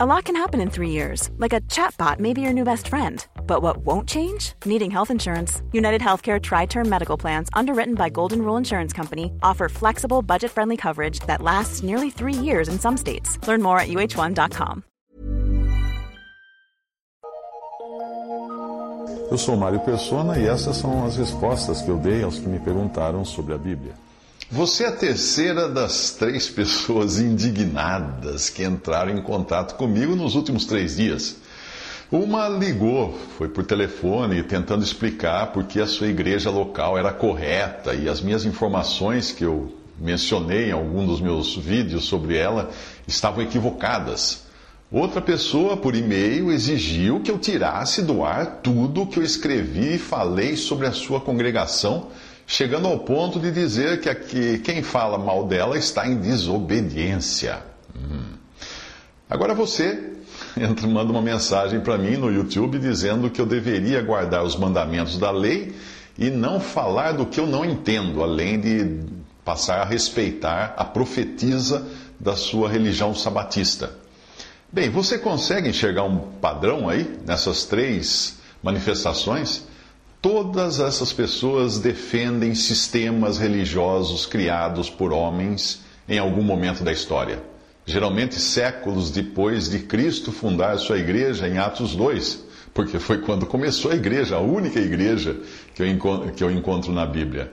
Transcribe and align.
A 0.00 0.06
lot 0.06 0.26
can 0.26 0.36
happen 0.36 0.60
in 0.60 0.70
three 0.70 0.90
years, 0.90 1.28
like 1.38 1.52
a 1.52 1.60
chatbot 1.62 2.20
may 2.20 2.32
be 2.32 2.40
your 2.40 2.52
new 2.52 2.62
best 2.62 2.86
friend. 2.86 3.26
But 3.48 3.62
what 3.62 3.78
won't 3.78 4.08
change? 4.08 4.52
Needing 4.64 4.92
health 4.92 5.10
insurance. 5.10 5.60
United 5.72 6.00
Healthcare 6.00 6.40
Tri 6.40 6.66
Term 6.66 6.88
Medical 6.88 7.16
Plans, 7.18 7.48
underwritten 7.52 7.96
by 7.96 8.08
Golden 8.08 8.42
Rule 8.42 8.56
Insurance 8.56 8.92
Company, 8.92 9.32
offer 9.42 9.68
flexible, 9.68 10.22
budget 10.22 10.52
friendly 10.52 10.76
coverage 10.76 11.18
that 11.26 11.42
lasts 11.42 11.82
nearly 11.82 12.10
three 12.10 12.32
years 12.32 12.68
in 12.68 12.78
some 12.78 12.96
states. 12.96 13.44
Learn 13.48 13.60
more 13.60 13.80
at 13.80 13.88
uh1.com. 13.88 14.84
Eu 19.32 19.36
sou 19.36 19.56
Mário 19.56 19.80
Persona 19.80 20.38
e 20.38 20.46
essas 20.46 20.76
são 20.76 21.04
as 21.04 21.16
respostas 21.16 21.82
que 21.82 21.88
eu 21.88 21.98
dei 21.98 22.22
aos 22.22 22.38
que 22.38 22.48
me 22.48 22.60
perguntaram 22.60 23.24
sobre 23.24 23.52
a 23.52 23.58
Bíblia. 23.58 23.94
Você 24.50 24.84
é 24.84 24.86
a 24.86 24.92
terceira 24.92 25.68
das 25.68 26.12
três 26.12 26.48
pessoas 26.48 27.18
indignadas 27.18 28.48
que 28.48 28.64
entraram 28.64 29.12
em 29.12 29.20
contato 29.20 29.74
comigo 29.74 30.16
nos 30.16 30.34
últimos 30.34 30.64
três 30.64 30.96
dias. 30.96 31.36
Uma 32.10 32.48
ligou, 32.48 33.12
foi 33.36 33.50
por 33.50 33.62
telefone, 33.66 34.42
tentando 34.42 34.82
explicar 34.82 35.52
por 35.52 35.64
que 35.64 35.78
a 35.78 35.86
sua 35.86 36.06
igreja 36.06 36.48
local 36.48 36.96
era 36.96 37.12
correta 37.12 37.92
e 37.92 38.08
as 38.08 38.22
minhas 38.22 38.46
informações 38.46 39.32
que 39.32 39.44
eu 39.44 39.70
mencionei 40.00 40.70
em 40.70 40.72
algum 40.72 41.06
dos 41.06 41.20
meus 41.20 41.54
vídeos 41.54 42.06
sobre 42.06 42.38
ela 42.38 42.70
estavam 43.06 43.42
equivocadas. 43.42 44.44
Outra 44.90 45.20
pessoa, 45.20 45.76
por 45.76 45.94
e-mail, 45.94 46.50
exigiu 46.50 47.20
que 47.20 47.30
eu 47.30 47.38
tirasse 47.38 48.00
do 48.00 48.24
ar 48.24 48.60
tudo 48.62 49.02
o 49.02 49.06
que 49.06 49.18
eu 49.18 49.22
escrevi 49.22 49.96
e 49.96 49.98
falei 49.98 50.56
sobre 50.56 50.86
a 50.86 50.92
sua 50.92 51.20
congregação 51.20 52.08
chegando 52.48 52.88
ao 52.88 53.00
ponto 53.00 53.38
de 53.38 53.52
dizer 53.52 54.00
que, 54.00 54.08
aqui, 54.08 54.58
quem 54.60 54.82
fala 54.82 55.18
mal 55.18 55.46
dela 55.46 55.76
está 55.76 56.08
em 56.08 56.16
desobediência. 56.16 57.62
Hum. 57.94 58.32
Agora 59.28 59.54
você 59.54 60.14
entra, 60.56 60.88
manda 60.88 61.12
uma 61.12 61.20
mensagem 61.20 61.78
para 61.80 61.98
mim 61.98 62.16
no 62.16 62.32
YouTube 62.32 62.78
dizendo 62.78 63.28
que 63.28 63.38
eu 63.38 63.44
deveria 63.44 64.00
guardar 64.00 64.42
os 64.42 64.56
mandamentos 64.56 65.18
da 65.18 65.30
lei 65.30 65.76
e 66.16 66.30
não 66.30 66.58
falar 66.58 67.12
do 67.12 67.26
que 67.26 67.38
eu 67.38 67.46
não 67.46 67.66
entendo, 67.66 68.22
além 68.22 68.58
de 68.58 68.98
passar 69.44 69.82
a 69.82 69.84
respeitar 69.84 70.74
a 70.76 70.84
profetisa 70.84 71.86
da 72.18 72.34
sua 72.34 72.68
religião 72.68 73.14
sabatista. 73.14 73.92
Bem, 74.72 74.88
você 74.88 75.18
consegue 75.18 75.68
enxergar 75.68 76.04
um 76.04 76.18
padrão 76.40 76.88
aí 76.88 77.18
nessas 77.26 77.66
três 77.66 78.38
manifestações? 78.62 79.66
Todas 80.20 80.80
essas 80.80 81.12
pessoas 81.12 81.78
defendem 81.78 82.52
sistemas 82.52 83.38
religiosos 83.38 84.26
criados 84.26 84.90
por 84.90 85.12
homens 85.12 85.80
em 86.08 86.18
algum 86.18 86.42
momento 86.42 86.82
da 86.82 86.90
história. 86.90 87.40
Geralmente 87.86 88.34
séculos 88.34 89.12
depois 89.12 89.70
de 89.70 89.78
Cristo 89.78 90.32
fundar 90.32 90.76
sua 90.78 90.98
igreja 90.98 91.46
em 91.46 91.58
Atos 91.58 91.94
2, 91.94 92.44
porque 92.74 92.98
foi 92.98 93.18
quando 93.18 93.46
começou 93.46 93.92
a 93.92 93.94
igreja, 93.94 94.36
a 94.36 94.40
única 94.40 94.80
igreja 94.80 95.36
que 95.72 95.82
eu 95.82 95.86
encontro, 95.86 96.32
que 96.32 96.42
eu 96.42 96.50
encontro 96.50 96.90
na 96.90 97.06
Bíblia. 97.06 97.52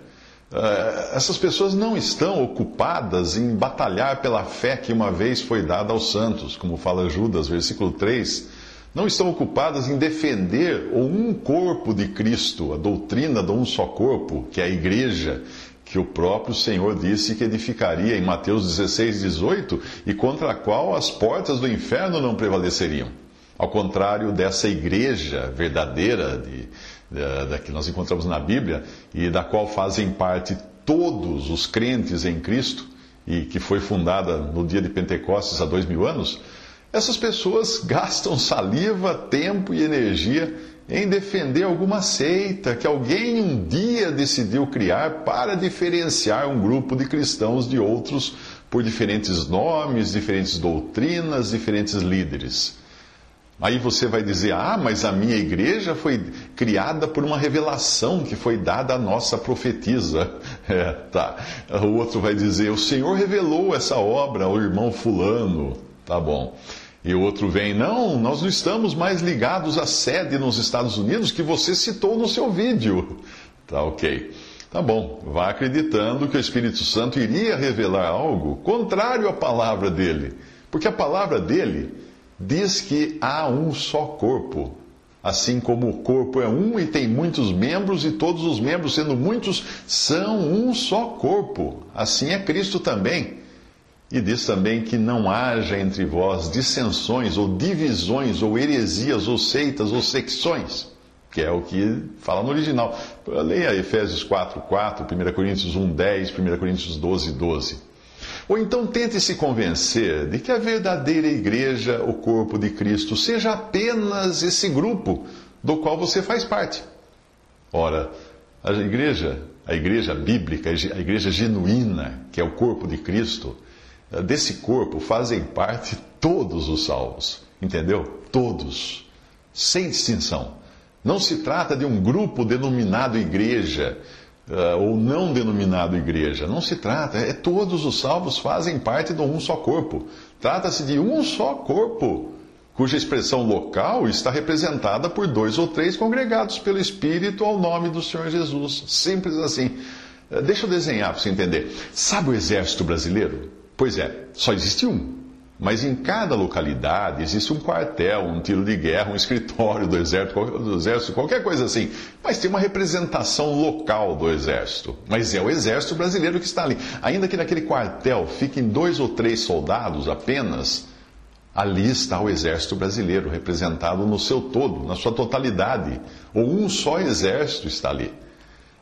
Uh, 0.51 1.15
essas 1.15 1.37
pessoas 1.37 1.75
não 1.75 1.95
estão 1.95 2.43
ocupadas 2.43 3.37
em 3.37 3.55
batalhar 3.55 4.21
pela 4.21 4.43
fé 4.43 4.75
que 4.75 4.91
uma 4.91 5.11
vez 5.11 5.39
foi 5.39 5.61
dada 5.61 5.93
aos 5.93 6.11
santos, 6.11 6.57
como 6.57 6.77
fala 6.77 7.09
Judas, 7.09 7.47
versículo 7.47 7.91
3 7.91 8.54
não 8.95 9.05
estão 9.05 9.29
ocupadas 9.29 9.89
em 9.89 9.97
defender 9.97 10.89
o 10.93 11.01
um 11.01 11.33
corpo 11.33 11.93
de 11.93 12.07
Cristo, 12.07 12.73
a 12.73 12.77
doutrina 12.77 13.43
do 13.43 13.51
um 13.51 13.65
só 13.65 13.85
corpo, 13.87 14.47
que 14.49 14.61
é 14.61 14.63
a 14.63 14.69
igreja, 14.69 15.43
que 15.83 15.99
o 15.99 16.05
próprio 16.05 16.55
Senhor 16.55 16.97
disse 16.97 17.35
que 17.35 17.43
edificaria 17.43 18.17
em 18.17 18.21
Mateus 18.21 18.65
16, 18.65 19.21
18, 19.21 19.81
e 20.07 20.13
contra 20.13 20.49
a 20.49 20.55
qual 20.55 20.95
as 20.95 21.11
portas 21.11 21.59
do 21.59 21.67
inferno 21.67 22.21
não 22.21 22.35
prevaleceriam. 22.35 23.09
Ao 23.57 23.69
contrário 23.69 24.31
dessa 24.31 24.67
igreja 24.69 25.53
verdadeira 25.55 26.37
de, 26.37 26.67
de, 27.11 27.49
de, 27.49 27.59
que 27.59 27.71
nós 27.71 27.87
encontramos 27.87 28.25
na 28.25 28.39
Bíblia 28.39 28.83
e 29.13 29.29
da 29.29 29.43
qual 29.43 29.67
fazem 29.67 30.09
parte 30.11 30.57
todos 30.85 31.49
os 31.49 31.67
crentes 31.67 32.25
em 32.25 32.39
Cristo 32.39 32.87
e 33.27 33.41
que 33.41 33.59
foi 33.59 33.79
fundada 33.79 34.37
no 34.37 34.65
dia 34.65 34.81
de 34.81 34.89
Pentecostes 34.89 35.59
há 35.61 35.65
dois 35.65 35.85
mil 35.85 36.07
anos, 36.07 36.39
essas 36.95 37.17
pessoas 37.17 37.79
gastam 37.85 38.39
saliva, 38.39 39.13
tempo 39.13 39.73
e 39.73 39.83
energia 39.83 40.55
em 40.87 41.07
defender 41.07 41.63
alguma 41.63 42.01
seita 42.01 42.75
que 42.75 42.85
alguém 42.85 43.41
um 43.41 43.67
dia 43.67 44.11
decidiu 44.11 44.67
criar 44.67 45.23
para 45.23 45.55
diferenciar 45.55 46.47
um 46.47 46.61
grupo 46.61 46.95
de 46.95 47.05
cristãos 47.05 47.67
de 47.67 47.79
outros 47.79 48.35
por 48.69 48.83
diferentes 48.83 49.47
nomes, 49.47 50.11
diferentes 50.11 50.59
doutrinas, 50.59 51.49
diferentes 51.51 51.95
líderes. 51.95 52.77
Aí 53.59 53.79
você 53.79 54.05
vai 54.05 54.21
dizer: 54.21 54.53
ah, 54.53 54.77
mas 54.77 55.05
a 55.05 55.11
minha 55.11 55.35
igreja 55.35 55.95
foi 55.95 56.21
criada 56.55 57.07
por 57.07 57.23
uma 57.23 57.37
revelação 57.37 58.23
que 58.23 58.35
foi 58.35 58.57
dada 58.57 58.93
à 58.93 58.99
nossa 58.99 59.37
profetisa. 59.37 60.31
É, 60.67 60.91
tá. 61.11 61.37
O 61.83 61.97
outro 61.97 62.19
vai 62.19 62.33
dizer: 62.33 62.71
o 62.71 62.77
Senhor 62.77 63.15
revelou 63.15 63.75
essa 63.75 63.95
obra 63.97 64.45
ao 64.45 64.59
irmão 64.59 64.91
Fulano. 64.91 65.77
Tá 66.05 66.19
bom. 66.19 66.55
E 67.05 67.13
o 67.13 67.21
outro 67.21 67.47
vem, 67.47 67.71
não, 67.71 68.19
nós 68.19 68.41
não 68.41 68.49
estamos 68.49 68.95
mais 68.95 69.21
ligados 69.21 69.77
à 69.77 69.85
sede 69.85 70.39
nos 70.39 70.57
Estados 70.57 70.97
Unidos 70.97 71.31
que 71.31 71.43
você 71.43 71.75
citou 71.75 72.17
no 72.17 72.27
seu 72.27 72.51
vídeo. 72.51 73.19
Tá 73.67 73.81
ok. 73.81 74.31
Tá 74.69 74.79
bom, 74.79 75.23
vá 75.25 75.49
acreditando 75.49 76.27
que 76.27 76.37
o 76.37 76.39
Espírito 76.39 76.83
Santo 76.83 77.19
iria 77.19 77.55
revelar 77.55 78.09
algo 78.09 78.57
contrário 78.57 79.27
à 79.27 79.33
palavra 79.33 79.89
dele. 79.89 80.35
Porque 80.69 80.87
a 80.87 80.91
palavra 80.91 81.39
dele 81.39 81.91
diz 82.39 82.81
que 82.81 83.17
há 83.19 83.47
um 83.47 83.73
só 83.73 84.05
corpo. 84.05 84.77
Assim 85.23 85.59
como 85.59 85.89
o 85.89 86.03
corpo 86.03 86.39
é 86.41 86.47
um 86.47 86.79
e 86.79 86.85
tem 86.85 87.07
muitos 87.07 87.51
membros, 87.51 88.05
e 88.05 88.11
todos 88.11 88.43
os 88.43 88.59
membros, 88.59 88.93
sendo 88.93 89.15
muitos, 89.15 89.63
são 89.87 90.37
um 90.37 90.75
só 90.75 91.07
corpo. 91.07 91.81
Assim 91.95 92.29
é 92.29 92.37
Cristo 92.37 92.79
também. 92.79 93.44
E 94.11 94.21
diz 94.21 94.45
também 94.45 94.83
que 94.83 94.97
não 94.97 95.29
haja 95.29 95.77
entre 95.77 96.05
vós 96.05 96.49
dissensões 96.49 97.37
ou 97.37 97.57
divisões 97.57 98.41
ou 98.41 98.57
heresias 98.57 99.27
ou 99.27 99.37
seitas 99.37 99.91
ou 99.91 100.01
secções, 100.01 100.87
que 101.31 101.41
é 101.41 101.49
o 101.49 101.61
que 101.61 102.03
fala 102.19 102.43
no 102.43 102.49
original. 102.49 102.97
Leia 103.27 103.73
Efésios 103.73 104.23
4, 104.23 104.61
4, 104.61 105.05
1 105.05 105.33
Coríntios 105.33 105.75
1, 105.75 105.93
10, 105.93 106.37
1 106.37 106.57
Coríntios 106.57 106.97
12, 106.97 107.31
12. 107.31 107.77
Ou 108.47 108.57
então 108.57 108.85
tente 108.85 109.19
se 109.19 109.35
convencer 109.35 110.29
de 110.29 110.39
que 110.39 110.51
a 110.51 110.59
verdadeira 110.59 111.27
igreja, 111.27 112.03
o 112.03 112.13
corpo 112.13 112.57
de 112.59 112.69
Cristo, 112.69 113.17
seja 113.17 113.53
apenas 113.53 114.43
esse 114.43 114.69
grupo 114.69 115.25
do 115.63 115.77
qual 115.77 115.97
você 115.97 116.21
faz 116.21 116.43
parte. 116.43 116.83
Ora, 117.73 118.11
a 118.63 118.71
igreja, 118.71 119.41
a 119.65 119.73
igreja 119.73 120.13
bíblica, 120.13 120.69
a 120.69 120.99
igreja 120.99 121.31
genuína, 121.31 122.21
que 122.31 122.39
é 122.39 122.43
o 122.43 122.51
corpo 122.51 122.87
de 122.87 122.97
Cristo, 122.97 123.57
desse 124.21 124.55
corpo 124.55 124.99
fazem 124.99 125.43
parte 125.43 125.97
todos 126.19 126.69
os 126.69 126.85
salvos. 126.85 127.41
Entendeu? 127.61 128.21
Todos. 128.31 129.05
Sem 129.53 129.89
distinção. 129.89 130.55
Não 131.03 131.19
se 131.19 131.37
trata 131.37 131.75
de 131.75 131.85
um 131.85 132.01
grupo 132.01 132.43
denominado 132.43 133.17
igreja 133.17 133.97
uh, 134.49 134.81
ou 134.81 134.97
não 134.97 135.33
denominado 135.33 135.95
igreja. 135.95 136.47
Não 136.47 136.61
se 136.61 136.75
trata. 136.77 137.17
É 137.17 137.31
todos 137.31 137.85
os 137.85 137.99
salvos 137.99 138.37
fazem 138.37 138.79
parte 138.79 139.13
de 139.13 139.21
um 139.21 139.39
só 139.39 139.57
corpo. 139.57 140.07
Trata-se 140.41 140.83
de 140.83 140.99
um 140.99 141.23
só 141.23 141.55
corpo, 141.55 142.31
cuja 142.73 142.97
expressão 142.97 143.43
local 143.43 144.07
está 144.07 144.31
representada 144.31 145.09
por 145.09 145.27
dois 145.27 145.57
ou 145.57 145.67
três 145.67 145.95
congregados 145.95 146.59
pelo 146.59 146.79
Espírito 146.79 147.45
ao 147.45 147.59
nome 147.59 147.89
do 147.89 148.01
Senhor 148.01 148.29
Jesus. 148.29 148.83
Simples 148.87 149.37
assim. 149.37 149.77
Uh, 150.29 150.41
deixa 150.41 150.65
eu 150.65 150.69
desenhar 150.69 151.11
para 151.11 151.21
você 151.21 151.29
entender. 151.29 151.71
Sabe 151.93 152.31
o 152.31 152.33
exército 152.33 152.83
brasileiro? 152.83 153.51
Pois 153.77 153.97
é, 153.97 154.27
só 154.33 154.53
existe 154.53 154.85
um. 154.85 155.15
Mas 155.57 155.85
em 155.85 155.95
cada 155.95 156.35
localidade 156.35 157.23
existe 157.23 157.53
um 157.53 157.59
quartel, 157.59 158.25
um 158.25 158.41
tiro 158.41 158.65
de 158.65 158.75
guerra, 158.75 159.13
um 159.13 159.15
escritório 159.15 159.87
do 159.87 159.97
exército, 159.97 160.45
do 160.59 160.75
exército, 160.75 161.13
qualquer 161.13 161.43
coisa 161.43 161.63
assim. 161.63 161.91
Mas 162.21 162.37
tem 162.37 162.49
uma 162.49 162.59
representação 162.59 163.53
local 163.53 164.17
do 164.17 164.29
exército. 164.29 164.97
Mas 165.07 165.33
é 165.33 165.41
o 165.41 165.49
exército 165.49 165.95
brasileiro 165.95 166.39
que 166.39 166.45
está 166.45 166.63
ali. 166.63 166.77
Ainda 167.01 167.27
que 167.27 167.37
naquele 167.37 167.61
quartel 167.61 168.27
fiquem 168.27 168.67
dois 168.67 168.99
ou 168.99 169.09
três 169.09 169.41
soldados 169.41 170.09
apenas, 170.09 170.87
ali 171.53 171.89
está 171.89 172.19
o 172.19 172.29
exército 172.29 172.75
brasileiro 172.75 173.29
representado 173.29 174.05
no 174.05 174.19
seu 174.19 174.41
todo, 174.41 174.85
na 174.85 174.95
sua 174.95 175.13
totalidade. 175.13 176.01
Ou 176.33 176.43
um 176.43 176.67
só 176.67 176.99
exército 176.99 177.69
está 177.69 177.91
ali. 177.91 178.11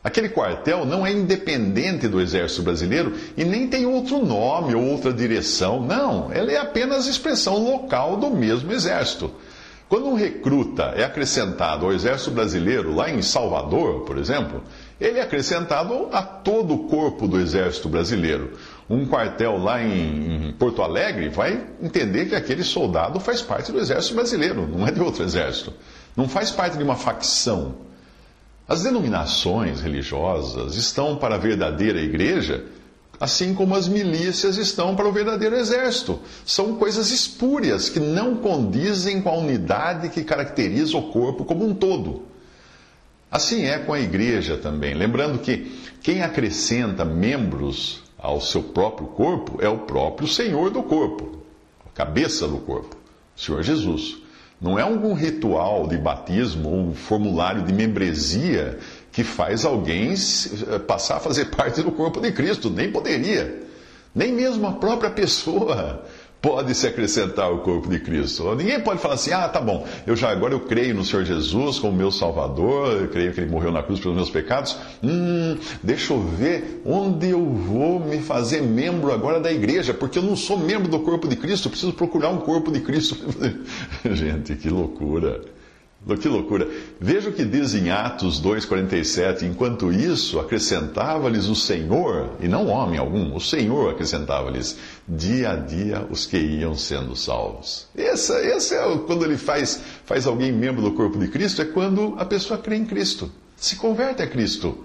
Aquele 0.04 0.28
quartel 0.28 0.84
não 0.84 1.06
é 1.06 1.10
independente 1.10 2.06
do 2.06 2.20
Exército 2.20 2.62
Brasileiro 2.62 3.14
e 3.38 3.42
nem 3.42 3.66
tem 3.66 3.86
outro 3.86 4.22
nome 4.22 4.74
ou 4.74 4.84
outra 4.84 5.10
direção. 5.10 5.80
Não, 5.80 6.30
ele 6.30 6.52
é 6.52 6.58
apenas 6.58 7.06
expressão 7.06 7.64
local 7.64 8.18
do 8.18 8.28
mesmo 8.30 8.70
Exército. 8.70 9.30
Quando 9.88 10.08
um 10.08 10.14
recruta 10.14 10.92
é 10.94 11.04
acrescentado 11.04 11.86
ao 11.86 11.92
Exército 11.92 12.32
Brasileiro, 12.32 12.94
lá 12.94 13.10
em 13.10 13.22
Salvador, 13.22 14.02
por 14.02 14.18
exemplo, 14.18 14.62
ele 15.00 15.18
é 15.18 15.22
acrescentado 15.22 16.08
a 16.12 16.20
todo 16.20 16.74
o 16.74 16.88
corpo 16.88 17.26
do 17.26 17.40
Exército 17.40 17.88
Brasileiro. 17.88 18.52
um 18.90 19.06
quartel 19.06 19.56
lá 19.56 19.82
em 19.82 20.54
Porto 20.58 20.82
Alegre, 20.82 21.30
vai 21.30 21.66
entender 21.82 22.26
que 22.26 22.34
aquele 22.34 22.62
soldado 22.62 23.18
faz 23.20 23.40
parte 23.40 23.72
do 23.72 23.78
exército 23.78 24.14
brasileiro, 24.14 24.68
não 24.68 24.86
é 24.86 24.90
de 24.90 25.00
outro 25.00 25.24
exército. 25.24 25.72
Não 26.14 26.28
faz 26.28 26.50
parte 26.50 26.76
de 26.76 26.84
uma 26.84 26.94
facção. 26.94 27.76
As 28.66 28.82
denominações 28.82 29.82
religiosas 29.82 30.76
estão 30.76 31.16
para 31.16 31.34
a 31.34 31.38
verdadeira 31.38 32.00
igreja, 32.00 32.64
assim 33.20 33.54
como 33.54 33.74
as 33.74 33.86
milícias 33.86 34.56
estão 34.56 34.96
para 34.96 35.06
o 35.06 35.12
verdadeiro 35.12 35.54
exército. 35.54 36.18
São 36.46 36.76
coisas 36.76 37.10
espúrias 37.10 37.90
que 37.90 38.00
não 38.00 38.36
condizem 38.36 39.20
com 39.20 39.28
a 39.28 39.36
unidade 39.36 40.08
que 40.08 40.24
caracteriza 40.24 40.96
o 40.96 41.10
corpo 41.10 41.44
como 41.44 41.66
um 41.66 41.74
todo. 41.74 42.22
Assim 43.30 43.64
é 43.64 43.78
com 43.78 43.92
a 43.92 44.00
igreja 44.00 44.56
também. 44.56 44.94
Lembrando 44.94 45.40
que 45.40 45.70
quem 46.02 46.22
acrescenta 46.22 47.04
membros 47.04 48.02
ao 48.16 48.40
seu 48.40 48.62
próprio 48.62 49.08
corpo 49.08 49.62
é 49.62 49.68
o 49.68 49.80
próprio 49.80 50.26
Senhor 50.26 50.70
do 50.70 50.82
corpo, 50.82 51.42
a 51.84 51.90
cabeça 51.90 52.48
do 52.48 52.58
corpo, 52.58 52.96
o 53.36 53.40
Senhor 53.40 53.62
Jesus. 53.62 54.23
Não 54.60 54.78
é 54.78 54.82
algum 54.82 55.12
ritual 55.12 55.86
de 55.86 55.96
batismo 55.98 56.70
ou 56.70 56.88
um 56.88 56.94
formulário 56.94 57.62
de 57.62 57.72
membresia 57.72 58.78
que 59.12 59.22
faz 59.22 59.64
alguém 59.64 60.12
eh, 60.12 60.78
passar 60.78 61.16
a 61.16 61.20
fazer 61.20 61.46
parte 61.54 61.82
do 61.82 61.92
corpo 61.92 62.20
de 62.20 62.32
Cristo. 62.32 62.70
Nem 62.70 62.90
poderia. 62.90 63.62
Nem 64.14 64.32
mesmo 64.32 64.66
a 64.66 64.72
própria 64.72 65.10
pessoa 65.10 66.04
pode 66.44 66.74
se 66.74 66.86
acrescentar 66.86 67.46
ao 67.46 67.60
corpo 67.60 67.88
de 67.88 67.98
Cristo. 67.98 68.54
Ninguém 68.54 68.78
pode 68.78 69.00
falar 69.00 69.14
assim: 69.14 69.32
"Ah, 69.32 69.48
tá 69.48 69.62
bom. 69.62 69.86
Eu 70.06 70.14
já 70.14 70.28
agora 70.28 70.52
eu 70.52 70.60
creio 70.60 70.94
no 70.94 71.02
Senhor 71.02 71.24
Jesus 71.24 71.78
como 71.78 71.96
meu 71.96 72.12
Salvador, 72.12 73.00
eu 73.00 73.08
creio 73.08 73.32
que 73.32 73.40
ele 73.40 73.50
morreu 73.50 73.72
na 73.72 73.82
cruz 73.82 73.98
pelos 73.98 74.14
meus 74.14 74.28
pecados. 74.28 74.76
Hum, 75.02 75.56
deixa 75.82 76.12
eu 76.12 76.20
ver 76.20 76.82
onde 76.84 77.30
eu 77.30 77.42
vou 77.42 77.98
me 77.98 78.18
fazer 78.18 78.60
membro 78.60 79.10
agora 79.10 79.40
da 79.40 79.50
igreja, 79.50 79.94
porque 79.94 80.18
eu 80.18 80.22
não 80.22 80.36
sou 80.36 80.58
membro 80.58 80.86
do 80.86 81.00
corpo 81.00 81.26
de 81.26 81.36
Cristo, 81.36 81.70
preciso 81.70 81.94
procurar 81.94 82.28
um 82.28 82.38
corpo 82.38 82.70
de 82.70 82.80
Cristo". 82.80 83.16
Gente, 84.04 84.54
que 84.54 84.68
loucura. 84.68 85.53
Que 86.20 86.28
loucura. 86.28 86.68
Veja 87.00 87.30
o 87.30 87.32
que 87.32 87.44
diz 87.44 87.74
em 87.74 87.90
Atos 87.90 88.40
2,47. 88.40 89.42
Enquanto 89.44 89.90
isso, 89.90 90.38
acrescentava-lhes 90.38 91.46
o 91.46 91.54
Senhor, 91.54 92.32
e 92.40 92.46
não 92.46 92.68
homem 92.68 92.98
algum, 92.98 93.34
o 93.34 93.40
Senhor 93.40 93.90
acrescentava-lhes, 93.90 94.76
dia 95.08 95.52
a 95.52 95.56
dia 95.56 96.06
os 96.10 96.26
que 96.26 96.36
iam 96.36 96.76
sendo 96.76 97.16
salvos. 97.16 97.88
Esse, 97.96 98.32
esse 98.48 98.74
é 98.74 98.98
quando 99.06 99.24
ele 99.24 99.38
faz, 99.38 99.80
faz 100.04 100.26
alguém 100.26 100.52
membro 100.52 100.82
do 100.82 100.92
corpo 100.92 101.18
de 101.18 101.28
Cristo, 101.28 101.62
é 101.62 101.64
quando 101.64 102.14
a 102.18 102.24
pessoa 102.26 102.58
crê 102.58 102.76
em 102.76 102.84
Cristo, 102.84 103.32
se 103.56 103.76
converte 103.76 104.22
a 104.22 104.26
Cristo. 104.26 104.84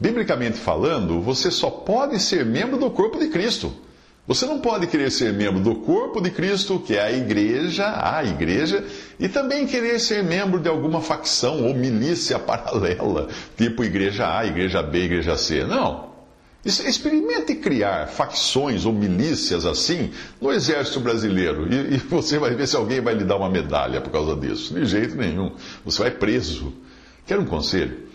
Biblicamente 0.00 0.56
falando, 0.56 1.20
você 1.20 1.50
só 1.50 1.68
pode 1.68 2.18
ser 2.20 2.46
membro 2.46 2.78
do 2.78 2.90
corpo 2.90 3.18
de 3.18 3.28
Cristo 3.28 3.74
você 4.28 4.44
não 4.44 4.60
pode 4.60 4.86
querer 4.86 5.10
ser 5.10 5.32
membro 5.32 5.58
do 5.58 5.76
corpo 5.76 6.20
de 6.20 6.30
Cristo, 6.30 6.78
que 6.78 6.94
é 6.94 7.02
a 7.02 7.10
igreja, 7.10 7.86
a 7.86 8.22
igreja, 8.22 8.84
e 9.18 9.26
também 9.26 9.66
querer 9.66 9.98
ser 9.98 10.22
membro 10.22 10.60
de 10.60 10.68
alguma 10.68 11.00
facção 11.00 11.64
ou 11.64 11.74
milícia 11.74 12.36
paralela, 12.38 13.28
tipo 13.56 13.82
igreja 13.82 14.38
A, 14.38 14.44
igreja 14.44 14.82
B, 14.82 15.04
igreja 15.04 15.34
C. 15.34 15.64
Não. 15.64 16.08
Experimente 16.62 17.54
criar 17.54 18.08
facções 18.08 18.84
ou 18.84 18.92
milícias 18.92 19.64
assim 19.64 20.10
no 20.38 20.52
exército 20.52 21.00
brasileiro 21.00 21.66
e, 21.72 21.94
e 21.94 21.96
você 21.96 22.38
vai 22.38 22.54
ver 22.54 22.68
se 22.68 22.76
alguém 22.76 23.00
vai 23.00 23.14
lhe 23.14 23.24
dar 23.24 23.36
uma 23.36 23.48
medalha 23.48 24.02
por 24.02 24.10
causa 24.10 24.36
disso. 24.36 24.74
De 24.74 24.84
jeito 24.84 25.16
nenhum. 25.16 25.52
Você 25.86 26.02
vai 26.02 26.10
preso. 26.10 26.74
Quer 27.26 27.38
um 27.38 27.46
conselho? 27.46 28.08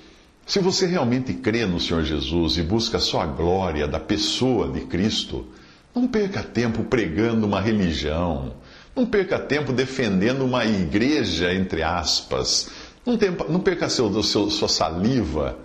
Se 0.45 0.59
você 0.59 0.85
realmente 0.85 1.33
crê 1.33 1.65
no 1.65 1.79
Senhor 1.79 2.03
Jesus 2.03 2.57
e 2.57 2.61
busca 2.61 2.99
só 2.99 3.21
a 3.21 3.25
glória 3.25 3.87
da 3.87 3.99
pessoa 3.99 4.67
de 4.67 4.81
Cristo, 4.81 5.47
não 5.95 6.07
perca 6.07 6.43
tempo 6.43 6.83
pregando 6.83 7.45
uma 7.45 7.61
religião. 7.61 8.53
Não 8.95 9.05
perca 9.05 9.39
tempo 9.39 9.73
defendendo 9.73 10.43
uma 10.43 10.65
igreja, 10.65 11.53
entre 11.53 11.81
aspas. 11.81 12.69
Não, 13.05 13.17
tempo, 13.17 13.51
não 13.51 13.59
perca 13.59 13.89
seu, 13.89 14.23
seu, 14.23 14.49
sua 14.49 14.69
saliva 14.69 15.57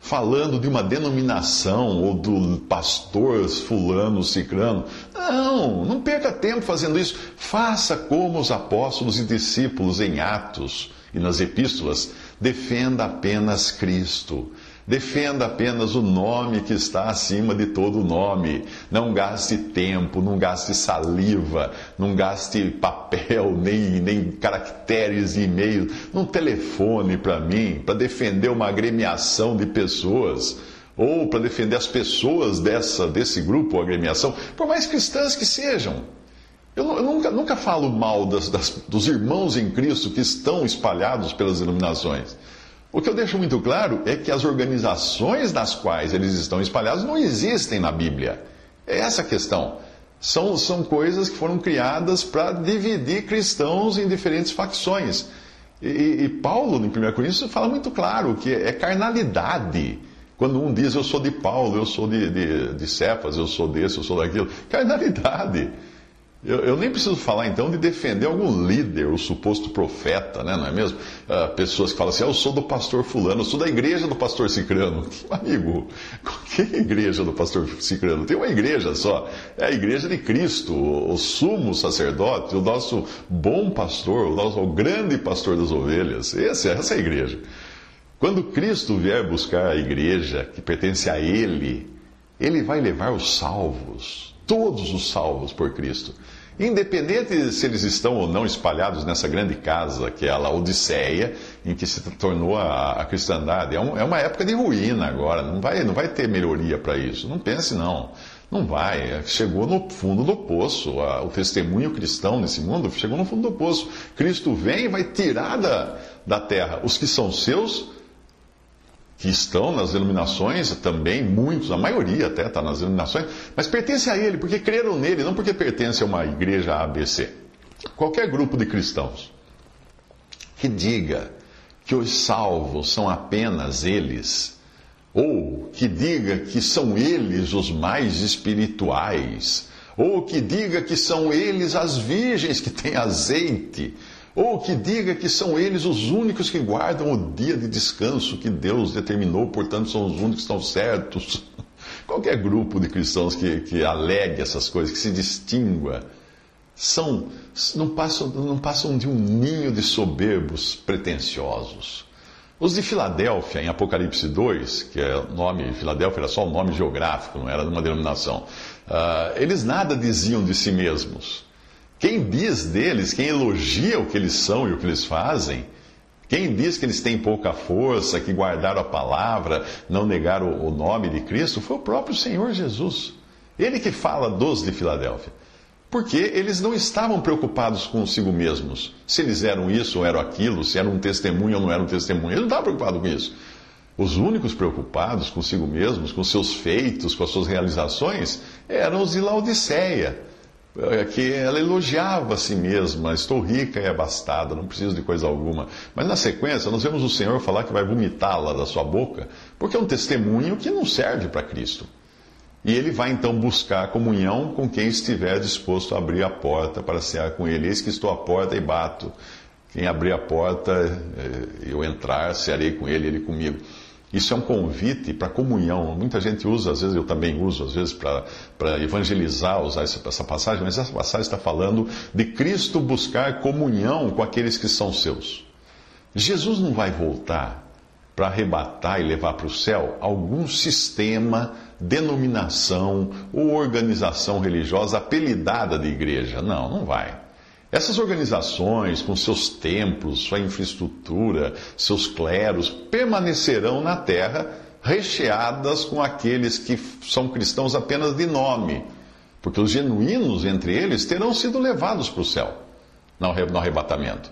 falando 0.00 0.58
de 0.58 0.66
uma 0.66 0.82
denominação 0.82 2.02
ou 2.02 2.14
do 2.14 2.58
pastor 2.60 3.46
fulano, 3.48 4.24
cicrano. 4.24 4.84
Não, 5.14 5.84
não 5.84 6.00
perca 6.00 6.32
tempo 6.32 6.62
fazendo 6.62 6.98
isso. 6.98 7.14
Faça 7.36 7.96
como 7.96 8.40
os 8.40 8.50
apóstolos 8.50 9.18
e 9.18 9.24
discípulos 9.24 10.00
em 10.00 10.18
Atos 10.18 10.90
e 11.12 11.18
nas 11.18 11.40
epístolas. 11.40 12.12
Defenda 12.40 13.04
apenas 13.04 13.70
Cristo. 13.70 14.50
Defenda 14.90 15.46
apenas 15.46 15.94
o 15.94 16.02
nome 16.02 16.62
que 16.62 16.72
está 16.72 17.04
acima 17.04 17.54
de 17.54 17.66
todo 17.66 18.02
nome. 18.02 18.64
Não 18.90 19.14
gaste 19.14 19.56
tempo, 19.56 20.20
não 20.20 20.36
gaste 20.36 20.74
saliva, 20.74 21.70
não 21.96 22.16
gaste 22.16 22.72
papel, 22.72 23.52
nem, 23.56 24.00
nem 24.00 24.32
caracteres 24.32 25.34
de 25.34 25.42
e-mail. 25.42 25.88
Não 26.12 26.24
telefone 26.24 27.16
para 27.16 27.38
mim 27.38 27.80
para 27.86 27.94
defender 27.94 28.48
uma 28.48 28.66
agremiação 28.66 29.56
de 29.56 29.64
pessoas 29.64 30.58
ou 30.96 31.28
para 31.28 31.38
defender 31.38 31.76
as 31.76 31.86
pessoas 31.86 32.58
dessa, 32.58 33.06
desse 33.06 33.42
grupo 33.42 33.76
ou 33.76 33.82
agremiação, 33.84 34.34
por 34.56 34.66
mais 34.66 34.88
cristãs 34.88 35.36
que 35.36 35.46
sejam. 35.46 36.02
Eu, 36.74 36.96
eu 36.96 37.02
nunca, 37.04 37.30
nunca 37.30 37.54
falo 37.54 37.88
mal 37.88 38.26
das, 38.26 38.48
das, 38.48 38.70
dos 38.88 39.06
irmãos 39.06 39.56
em 39.56 39.70
Cristo 39.70 40.10
que 40.10 40.20
estão 40.20 40.66
espalhados 40.66 41.32
pelas 41.32 41.60
iluminações. 41.60 42.36
O 42.92 43.00
que 43.00 43.08
eu 43.08 43.14
deixo 43.14 43.38
muito 43.38 43.60
claro 43.60 44.02
é 44.04 44.16
que 44.16 44.32
as 44.32 44.44
organizações 44.44 45.52
das 45.52 45.74
quais 45.74 46.12
eles 46.12 46.34
estão 46.34 46.60
espalhados 46.60 47.04
não 47.04 47.16
existem 47.16 47.78
na 47.78 47.92
Bíblia. 47.92 48.42
É 48.86 48.98
essa 48.98 49.22
a 49.22 49.24
questão. 49.24 49.76
São, 50.20 50.56
são 50.56 50.82
coisas 50.82 51.28
que 51.28 51.36
foram 51.36 51.58
criadas 51.58 52.24
para 52.24 52.52
dividir 52.52 53.26
cristãos 53.26 53.96
em 53.96 54.08
diferentes 54.08 54.50
facções. 54.50 55.26
E, 55.80 56.24
e, 56.24 56.28
Paulo, 56.28 56.84
em 56.84 56.88
1 56.88 57.12
Coríntios, 57.12 57.50
fala 57.50 57.68
muito 57.68 57.90
claro 57.90 58.34
que 58.34 58.52
é 58.52 58.72
carnalidade. 58.72 59.98
Quando 60.36 60.62
um 60.62 60.74
diz 60.74 60.94
eu 60.94 61.04
sou 61.04 61.20
de 61.20 61.30
Paulo, 61.30 61.76
eu 61.76 61.86
sou 61.86 62.08
de, 62.08 62.28
de, 62.28 62.74
de 62.74 62.88
Cefas, 62.88 63.36
eu 63.36 63.46
sou 63.46 63.68
desse, 63.68 63.98
eu 63.98 64.02
sou 64.02 64.18
daquilo. 64.18 64.48
Carnalidade. 64.68 65.70
Eu, 66.42 66.60
eu, 66.60 66.74
nem 66.74 66.88
preciso 66.88 67.16
falar 67.16 67.48
então 67.48 67.70
de 67.70 67.76
defender 67.76 68.24
algum 68.24 68.66
líder, 68.66 69.08
o 69.08 69.18
suposto 69.18 69.68
profeta, 69.68 70.42
né, 70.42 70.56
não 70.56 70.66
é 70.66 70.72
mesmo? 70.72 70.96
Uh, 71.28 71.54
pessoas 71.54 71.92
que 71.92 71.98
falam 71.98 72.14
assim, 72.14 72.24
ah, 72.24 72.28
eu 72.28 72.32
sou 72.32 72.50
do 72.50 72.62
pastor 72.62 73.04
fulano, 73.04 73.42
eu 73.42 73.44
sou 73.44 73.60
da 73.60 73.68
igreja 73.68 74.08
do 74.08 74.16
pastor 74.16 74.48
Cicrano. 74.48 75.06
Amigo, 75.28 75.88
que 76.46 76.62
igreja 76.62 77.22
do 77.22 77.34
pastor 77.34 77.68
Cicrano? 77.80 78.24
Tem 78.24 78.38
uma 78.38 78.48
igreja 78.48 78.94
só, 78.94 79.28
é 79.58 79.66
a 79.66 79.70
igreja 79.70 80.08
de 80.08 80.16
Cristo, 80.16 80.72
o, 80.72 81.12
o 81.12 81.18
sumo 81.18 81.74
sacerdote, 81.74 82.56
o 82.56 82.62
nosso 82.62 83.04
bom 83.28 83.68
pastor, 83.68 84.28
o 84.28 84.34
nosso 84.34 84.60
o 84.60 84.72
grande 84.72 85.18
pastor 85.18 85.58
das 85.58 85.70
ovelhas. 85.70 86.32
Esse, 86.32 86.70
essa 86.70 86.94
é 86.94 86.96
a 86.96 87.00
igreja. 87.00 87.38
Quando 88.18 88.44
Cristo 88.44 88.96
vier 88.96 89.28
buscar 89.28 89.66
a 89.66 89.76
igreja 89.76 90.48
que 90.54 90.62
pertence 90.62 91.10
a 91.10 91.18
Ele, 91.20 91.86
Ele 92.40 92.62
vai 92.62 92.80
levar 92.80 93.12
os 93.12 93.36
salvos, 93.36 94.34
todos 94.50 94.92
os 94.92 95.12
salvos 95.12 95.52
por 95.52 95.72
Cristo. 95.74 96.12
Independente 96.58 97.52
se 97.52 97.64
eles 97.66 97.84
estão 97.84 98.16
ou 98.16 98.26
não 98.26 98.44
espalhados 98.44 99.04
nessa 99.04 99.28
grande 99.28 99.54
casa, 99.54 100.10
que 100.10 100.26
é 100.26 100.28
a 100.28 100.36
Laodiceia, 100.36 101.36
em 101.64 101.72
que 101.72 101.86
se 101.86 102.00
tornou 102.10 102.58
a, 102.58 102.94
a 102.94 103.04
cristandade. 103.04 103.76
É, 103.76 103.80
um, 103.80 103.96
é, 103.96 104.02
uma 104.02 104.18
época 104.18 104.44
de 104.44 104.52
ruína 104.52 105.06
agora, 105.06 105.40
não 105.40 105.60
vai, 105.60 105.84
não 105.84 105.94
vai 105.94 106.08
ter 106.08 106.26
melhoria 106.26 106.76
para 106.76 106.98
isso. 106.98 107.28
Não 107.28 107.38
pense, 107.38 107.74
não. 107.74 108.10
Não 108.50 108.66
vai. 108.66 109.22
Chegou 109.24 109.68
no 109.68 109.88
fundo 109.88 110.24
do 110.24 110.36
poço. 110.36 110.98
o 110.98 111.28
testemunho 111.28 111.92
cristão 111.92 112.40
nesse 112.40 112.60
mundo 112.60 112.90
chegou 112.90 113.16
no 113.16 113.24
fundo 113.24 113.50
do 113.50 113.52
poço. 113.52 113.88
Cristo 114.16 114.52
vem 114.52 114.86
e 114.86 114.88
vai 114.88 115.04
tirar 115.04 115.58
da, 115.58 115.96
da 116.26 116.40
terra 116.40 116.80
os 116.82 116.98
que 116.98 117.06
são 117.06 117.30
seus 117.30 117.99
que 119.20 119.28
estão 119.28 119.70
nas 119.70 119.92
denominações 119.92 120.74
também, 120.76 121.22
muitos, 121.22 121.70
a 121.70 121.76
maioria 121.76 122.28
até 122.28 122.46
está 122.46 122.62
nas 122.62 122.78
denominações, 122.78 123.26
mas 123.54 123.66
pertence 123.66 124.08
a 124.08 124.16
ele, 124.16 124.38
porque 124.38 124.58
creram 124.58 124.98
nele, 124.98 125.22
não 125.22 125.34
porque 125.34 125.52
pertence 125.52 126.02
a 126.02 126.06
uma 126.06 126.24
igreja 126.24 126.74
ABC. 126.74 127.30
Qualquer 127.94 128.30
grupo 128.30 128.56
de 128.56 128.64
cristãos 128.64 129.30
que 130.56 130.68
diga 130.68 131.30
que 131.84 131.94
os 131.94 132.24
salvos 132.24 132.90
são 132.92 133.10
apenas 133.10 133.84
eles, 133.84 134.58
ou 135.12 135.68
que 135.70 135.86
diga 135.86 136.38
que 136.38 136.62
são 136.62 136.96
eles 136.96 137.52
os 137.52 137.70
mais 137.70 138.22
espirituais, 138.22 139.68
ou 139.98 140.22
que 140.22 140.40
diga 140.40 140.80
que 140.80 140.96
são 140.96 141.30
eles 141.30 141.76
as 141.76 141.98
virgens 141.98 142.58
que 142.58 142.70
têm 142.70 142.96
azeite, 142.96 143.94
ou 144.42 144.58
que 144.58 144.74
diga 144.74 145.14
que 145.14 145.28
são 145.28 145.58
eles 145.58 145.84
os 145.84 146.10
únicos 146.10 146.48
que 146.48 146.58
guardam 146.58 147.12
o 147.12 147.32
dia 147.34 147.58
de 147.58 147.68
descanso 147.68 148.38
que 148.38 148.48
Deus 148.48 148.94
determinou, 148.94 149.48
portanto 149.48 149.90
são 149.90 150.06
os 150.06 150.12
únicos 150.12 150.36
que 150.36 150.40
estão 150.40 150.62
certos. 150.62 151.42
Qualquer 152.06 152.38
grupo 152.38 152.80
de 152.80 152.88
cristãos 152.88 153.36
que, 153.36 153.60
que 153.60 153.84
alegue 153.84 154.40
essas 154.40 154.70
coisas, 154.70 154.92
que 154.92 154.98
se 154.98 155.10
distingua, 155.10 156.00
são, 156.74 157.28
não, 157.74 157.90
passam, 157.90 158.28
não 158.28 158.56
passam 158.56 158.96
de 158.96 159.06
um 159.06 159.14
ninho 159.14 159.70
de 159.70 159.82
soberbos 159.82 160.74
pretensiosos. 160.74 162.06
Os 162.58 162.74
de 162.74 162.80
Filadélfia, 162.80 163.62
em 163.62 163.68
Apocalipse 163.68 164.26
2, 164.26 164.84
que 164.84 165.00
é 165.02 165.22
nome, 165.34 165.70
Filadélfia 165.74 166.20
era 166.20 166.28
só 166.28 166.46
um 166.46 166.50
nome 166.50 166.72
geográfico, 166.72 167.38
não 167.38 167.48
era 167.48 167.62
uma 167.62 167.82
denominação. 167.82 168.44
Uh, 168.88 169.36
eles 169.36 169.64
nada 169.64 169.94
diziam 169.94 170.42
de 170.42 170.54
si 170.54 170.72
mesmos. 170.72 171.49
Quem 172.00 172.30
diz 172.30 172.64
deles, 172.64 173.12
quem 173.12 173.26
elogia 173.26 174.00
o 174.00 174.06
que 174.06 174.16
eles 174.16 174.32
são 174.32 174.66
e 174.66 174.72
o 174.72 174.78
que 174.78 174.86
eles 174.86 175.04
fazem, 175.04 175.66
quem 176.26 176.54
diz 176.54 176.78
que 176.78 176.86
eles 176.86 177.02
têm 177.02 177.18
pouca 177.18 177.52
força, 177.52 178.18
que 178.18 178.32
guardaram 178.32 178.80
a 178.80 178.84
palavra, 178.84 179.66
não 179.88 180.06
negaram 180.06 180.64
o 180.64 180.70
nome 180.70 181.10
de 181.10 181.20
Cristo, 181.20 181.60
foi 181.60 181.76
o 181.76 181.80
próprio 181.80 182.16
Senhor 182.16 182.52
Jesus. 182.52 183.12
Ele 183.58 183.78
que 183.78 183.92
fala 183.92 184.30
dos 184.30 184.62
de 184.62 184.72
Filadélfia. 184.72 185.30
Porque 185.90 186.16
eles 186.16 186.60
não 186.60 186.72
estavam 186.72 187.20
preocupados 187.20 187.86
consigo 187.86 188.32
mesmos. 188.32 188.94
Se 189.06 189.20
eles 189.20 189.44
eram 189.44 189.70
isso 189.70 189.98
ou 189.98 190.06
eram 190.06 190.20
aquilo, 190.20 190.64
se 190.64 190.78
eram 190.78 190.94
um 190.94 190.98
testemunho 190.98 191.56
ou 191.56 191.62
não 191.62 191.72
eram 191.72 191.84
um 191.84 191.88
testemunho. 191.88 192.28
Eles 192.28 192.40
não 192.40 192.46
estavam 192.46 192.64
preocupados 192.64 193.00
com 193.00 193.08
isso. 193.08 193.34
Os 193.98 194.16
únicos 194.16 194.54
preocupados 194.54 195.28
consigo 195.28 195.66
mesmos, 195.66 196.12
com 196.12 196.24
seus 196.24 196.54
feitos, 196.54 197.14
com 197.14 197.24
as 197.24 197.30
suas 197.30 197.46
realizações, 197.46 198.40
eram 198.66 199.02
os 199.02 199.10
de 199.10 199.20
Laodiceia, 199.20 200.29
que 201.12 201.32
ela 201.32 201.58
elogiava 201.58 202.34
a 202.34 202.36
si 202.36 202.54
mesma: 202.54 203.12
estou 203.12 203.40
rica 203.40 203.80
e 203.80 203.86
abastada, 203.86 204.54
não 204.54 204.66
preciso 204.66 204.94
de 204.94 205.02
coisa 205.02 205.26
alguma. 205.26 205.66
Mas 205.94 206.06
na 206.06 206.16
sequência, 206.16 206.70
nós 206.70 206.82
vemos 206.82 207.02
o 207.02 207.08
Senhor 207.08 207.40
falar 207.40 207.64
que 207.64 207.72
vai 207.72 207.84
vomitá-la 207.84 208.52
da 208.52 208.66
sua 208.66 208.84
boca, 208.84 209.28
porque 209.58 209.76
é 209.76 209.80
um 209.80 209.86
testemunho 209.86 210.56
que 210.56 210.70
não 210.70 210.84
serve 210.84 211.28
para 211.28 211.42
Cristo. 211.42 211.86
E 212.64 212.74
ele 212.74 212.90
vai 212.90 213.10
então 213.10 213.38
buscar 213.38 213.90
comunhão 213.90 214.52
com 214.52 214.68
quem 214.68 214.86
estiver 214.86 215.40
disposto 215.40 215.94
a 215.94 215.98
abrir 215.98 216.22
a 216.22 216.28
porta 216.28 216.82
para 216.82 217.00
cear 217.00 217.30
com 217.32 217.48
ele. 217.48 217.66
Eis 217.66 217.80
que 217.80 217.88
estou 217.88 218.10
à 218.10 218.16
porta 218.18 218.54
e 218.54 218.60
bato. 218.60 219.10
Quem 219.72 219.86
abrir 219.86 220.12
a 220.12 220.18
porta, 220.18 220.72
eh, 221.16 221.70
eu 221.70 221.82
entrar, 221.82 222.34
cearei 222.34 222.72
com 222.72 222.86
ele, 222.86 223.06
ele 223.06 223.20
comigo. 223.20 223.58
Isso 224.12 224.34
é 224.34 224.36
um 224.36 224.40
convite 224.40 225.14
para 225.14 225.28
comunhão. 225.28 225.94
Muita 225.96 226.20
gente 226.20 226.46
usa, 226.46 226.72
às 226.72 226.80
vezes 226.80 226.96
eu 226.96 227.04
também 227.04 227.40
uso, 227.40 227.64
às 227.64 227.74
vezes 227.74 227.92
para 227.92 228.82
evangelizar, 228.82 229.62
usar 229.62 229.82
essa 229.82 230.24
passagem, 230.24 230.64
mas 230.64 230.78
essa 230.78 230.92
passagem 230.92 231.20
está 231.20 231.38
falando 231.38 231.88
de 232.12 232.24
Cristo 232.24 232.80
buscar 232.80 233.40
comunhão 233.40 234.10
com 234.10 234.22
aqueles 234.22 234.58
que 234.58 234.68
são 234.68 234.92
seus. 234.92 235.46
Jesus 236.14 236.58
não 236.58 236.72
vai 236.72 236.90
voltar 236.90 237.70
para 238.16 238.26
arrebatar 238.26 239.00
e 239.00 239.04
levar 239.04 239.34
para 239.34 239.46
o 239.46 239.50
céu 239.50 239.96
algum 240.00 240.46
sistema, 240.48 241.54
denominação 241.78 243.10
ou 243.32 243.54
organização 243.54 244.40
religiosa 244.40 244.98
apelidada 244.98 245.78
de 245.78 245.86
igreja. 245.86 246.42
Não, 246.42 246.68
não 246.68 246.84
vai. 246.84 247.29
Essas 247.72 247.98
organizações, 247.98 249.00
com 249.00 249.14
seus 249.14 249.48
templos, 249.48 250.20
sua 250.20 250.40
infraestrutura, 250.40 251.54
seus 251.76 252.06
cleros, 252.06 252.68
permanecerão 252.68 253.80
na 253.80 253.96
terra 253.96 254.50
recheadas 254.82 255.84
com 255.84 256.02
aqueles 256.02 256.58
que 256.58 256.76
são 257.02 257.28
cristãos 257.28 257.74
apenas 257.74 258.16
de 258.16 258.26
nome, 258.26 258.84
porque 259.40 259.60
os 259.60 259.70
genuínos 259.70 260.44
entre 260.44 260.74
eles 260.74 261.04
terão 261.04 261.32
sido 261.32 261.58
levados 261.58 262.08
para 262.08 262.22
o 262.22 262.24
céu 262.24 262.62
no 263.20 263.58
arrebatamento. 263.58 264.30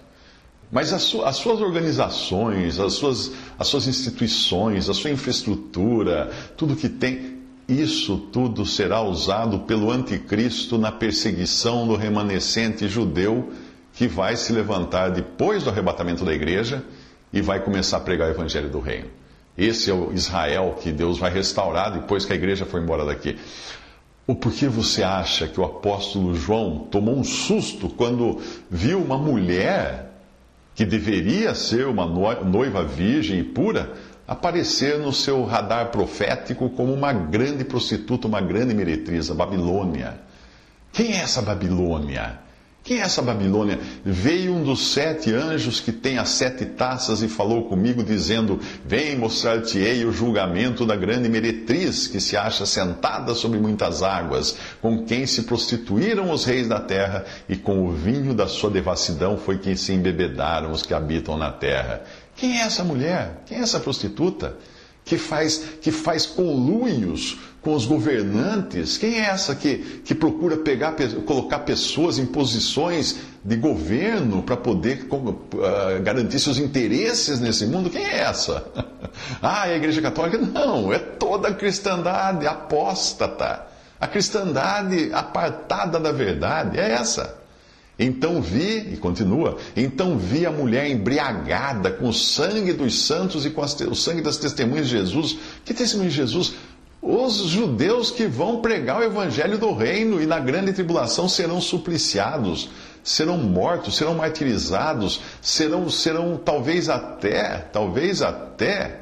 Mas 0.71 0.93
as, 0.93 1.03
suas 1.03 1.61
organizações, 1.61 2.79
as 2.79 2.95
suas, 2.95 3.33
as 3.59 3.69
suas 3.69 3.87
instituições, 3.87 4.89
a 4.89 4.95
sua 4.95 5.11
infraestrutura, 5.11 6.31
tudo 6.57 6.77
que 6.77 6.89
tem, 6.89 7.38
isso 7.69 8.17
tudo 8.33 8.65
será 8.65 9.03
usado 9.03 9.61
pelo 9.61 9.91
anticristo 9.91 10.79
na 10.79 10.91
perseguição 10.91 11.87
do 11.87 11.97
remanescente 11.97 12.89
judeu 12.89 13.53
que 13.93 14.09
vai 14.09 14.37
se 14.37 14.53
levantar 14.55 15.11
depois 15.11 15.65
do 15.65 15.71
arrebatamento 15.71 16.25
da 16.25 16.33
igreja 16.33 16.83
e 17.31 17.43
vai 17.43 17.61
começar 17.61 17.99
a 17.99 18.01
pregar 18.01 18.29
o 18.29 18.31
evangelho 18.31 18.71
do 18.71 18.81
reino. 18.81 19.09
Esse 19.57 19.91
é 19.91 19.95
o 19.95 20.13
Israel 20.15 20.79
que 20.81 20.91
Deus 20.91 21.19
vai 21.19 21.31
restaurar 21.31 21.93
depois 21.93 22.25
que 22.25 22.33
a 22.33 22.37
igreja 22.37 22.65
for 22.65 22.81
embora 22.81 23.05
daqui. 23.05 23.37
O 24.27 24.35
porquê 24.35 24.69
você 24.69 25.03
acha 25.03 25.47
que 25.47 25.61
o 25.61 25.65
apóstolo 25.65 26.35
João 26.35 26.87
tomou 26.91 27.19
um 27.19 27.25
susto 27.25 27.89
quando 27.89 28.41
viu 28.71 29.03
uma 29.03 29.19
mulher 29.19 30.09
que 30.75 30.87
deveria 30.87 31.55
ser 31.55 31.87
uma 31.87 32.07
noiva 32.07 32.85
virgem 32.85 33.41
e 33.41 33.43
pura 33.43 33.95
aparecer 34.29 34.99
no 34.99 35.11
seu 35.11 35.43
radar 35.47 35.91
profético 35.91 36.69
como 36.69 36.93
uma 36.93 37.15
grande 37.15 37.65
prostituta, 37.65 38.29
uma 38.29 38.43
grande 38.43 38.75
meretriz, 38.75 39.31
a 39.31 39.35
Babilônia. 39.35 40.21
Quem 40.93 41.15
é 41.15 41.21
essa 41.23 41.41
Babilônia? 41.41 42.39
Quem 42.85 42.99
é 42.99 43.03
essa 43.03 43.21
Babilônia? 43.21 43.79
Veio 44.05 44.55
um 44.55 44.63
dos 44.63 44.93
sete 44.93 45.33
anjos 45.35 45.79
que 45.79 45.93
tem 45.93 46.17
as 46.17 46.31
sete 46.31 46.65
taças 46.65 47.23
e 47.23 47.29
falou 47.29 47.65
comigo, 47.69 48.03
dizendo: 48.03 48.59
Vem 48.85 49.17
mostrar-te-ei 49.17 50.05
o 50.05 50.13
julgamento 50.13 50.87
da 50.87 50.97
grande 50.97 51.29
meretriz 51.29 52.07
que 52.07 52.21
se 52.21 52.37
acha 52.37 52.65
sentada 52.65 53.35
sobre 53.35 53.59
muitas 53.59 54.03
águas, 54.03 54.57
com 54.81 55.05
quem 55.05 55.27
se 55.27 55.43
prostituíram 55.43 56.31
os 56.31 56.47
reis 56.47 56.67
da 56.67 56.81
terra, 56.81 57.27
e 57.47 57.57
com 57.57 57.87
o 57.87 57.93
vinho 57.93 58.33
da 58.33 58.47
sua 58.47 58.71
devassidão 58.71 59.37
foi 59.37 59.59
quem 59.59 59.77
se 59.77 59.93
embebedaram 59.93 60.71
os 60.71 60.83
que 60.83 60.95
habitam 60.95 61.37
na 61.37 61.51
terra. 61.51 62.03
Quem 62.39 62.57
é 62.57 62.63
essa 62.63 62.85
mulher? 62.85 63.43
Quem 63.47 63.59
é 63.59 63.63
essa 63.63 63.81
prostituta? 63.81 64.57
Que 65.05 65.19
faz, 65.19 65.65
que 65.81 65.91
faz 65.91 66.25
conluios 66.25 67.39
com 67.61 67.75
os 67.75 67.85
governantes? 67.85 68.97
Quem 68.97 69.19
é 69.19 69.25
essa 69.25 69.57
que, 69.57 70.03
que 70.05 70.15
procura 70.15 70.57
pegar, 70.59 70.95
colocar 71.27 71.61
pessoas 71.61 72.19
em 72.19 72.27
posições 72.27 73.17
de 73.43 73.57
governo 73.57 74.43
para 74.43 74.57
poder 74.57 75.09
uh, 75.11 76.03
garantir 76.03 76.39
seus 76.39 76.59
interesses 76.59 77.41
nesse 77.41 77.67
mundo? 77.67 77.91
Quem 77.91 78.05
é 78.05 78.21
essa? 78.21 78.65
ah, 79.43 79.67
é 79.67 79.73
a 79.73 79.77
Igreja 79.77 80.01
Católica? 80.01 80.39
Não, 80.39 80.93
é 80.93 80.99
toda 80.99 81.49
a 81.49 81.55
cristandade 81.55 82.47
apóstata. 82.47 83.67
A 84.01 84.07
cristandade 84.07 85.11
apartada 85.13 85.99
da 85.99 86.13
verdade 86.13 86.79
é 86.79 86.93
essa. 86.93 87.38
Então 87.99 88.41
vi, 88.41 88.93
e 88.93 88.97
continua, 88.97 89.57
então 89.77 90.17
vi 90.17 90.47
a 90.47 90.53
mulher 90.53 90.89
embriagada 90.89 91.91
com 91.91 92.09
o 92.09 92.15
sangue 92.15 92.73
dos 92.73 93.07
santos 93.07 93.45
e 93.45 93.51
com 93.51 93.61
as, 93.61 93.75
o 93.81 93.95
sangue 93.95 94.23
das 94.23 94.37
testemunhas 94.37 94.87
de 94.87 94.93
Jesus. 94.93 95.37
Que 95.65 95.75
testemunho 95.75 96.09
de 96.09 96.15
Jesus? 96.15 96.55
Os 97.03 97.35
judeus 97.49 98.13
que 98.13 98.27
vão 98.27 98.61
pregar 98.61 99.01
o 99.01 99.05
evangelho 99.05 99.59
do 99.59 99.73
reino 99.73 100.23
e 100.23 100.27
na 100.27 100.39
grande 100.39 100.73
tribulação 100.73 101.29
serão 101.29 101.61
supliciados, 101.61 102.71
serão 103.03 103.37
mortos, 103.37 103.97
serão 103.97 104.15
martirizados, 104.15 105.21
serão, 105.43 105.91
serão 105.91 106.37
talvez 106.37 106.89
até, 106.89 107.59
talvez 107.73 108.23
até 108.23 109.01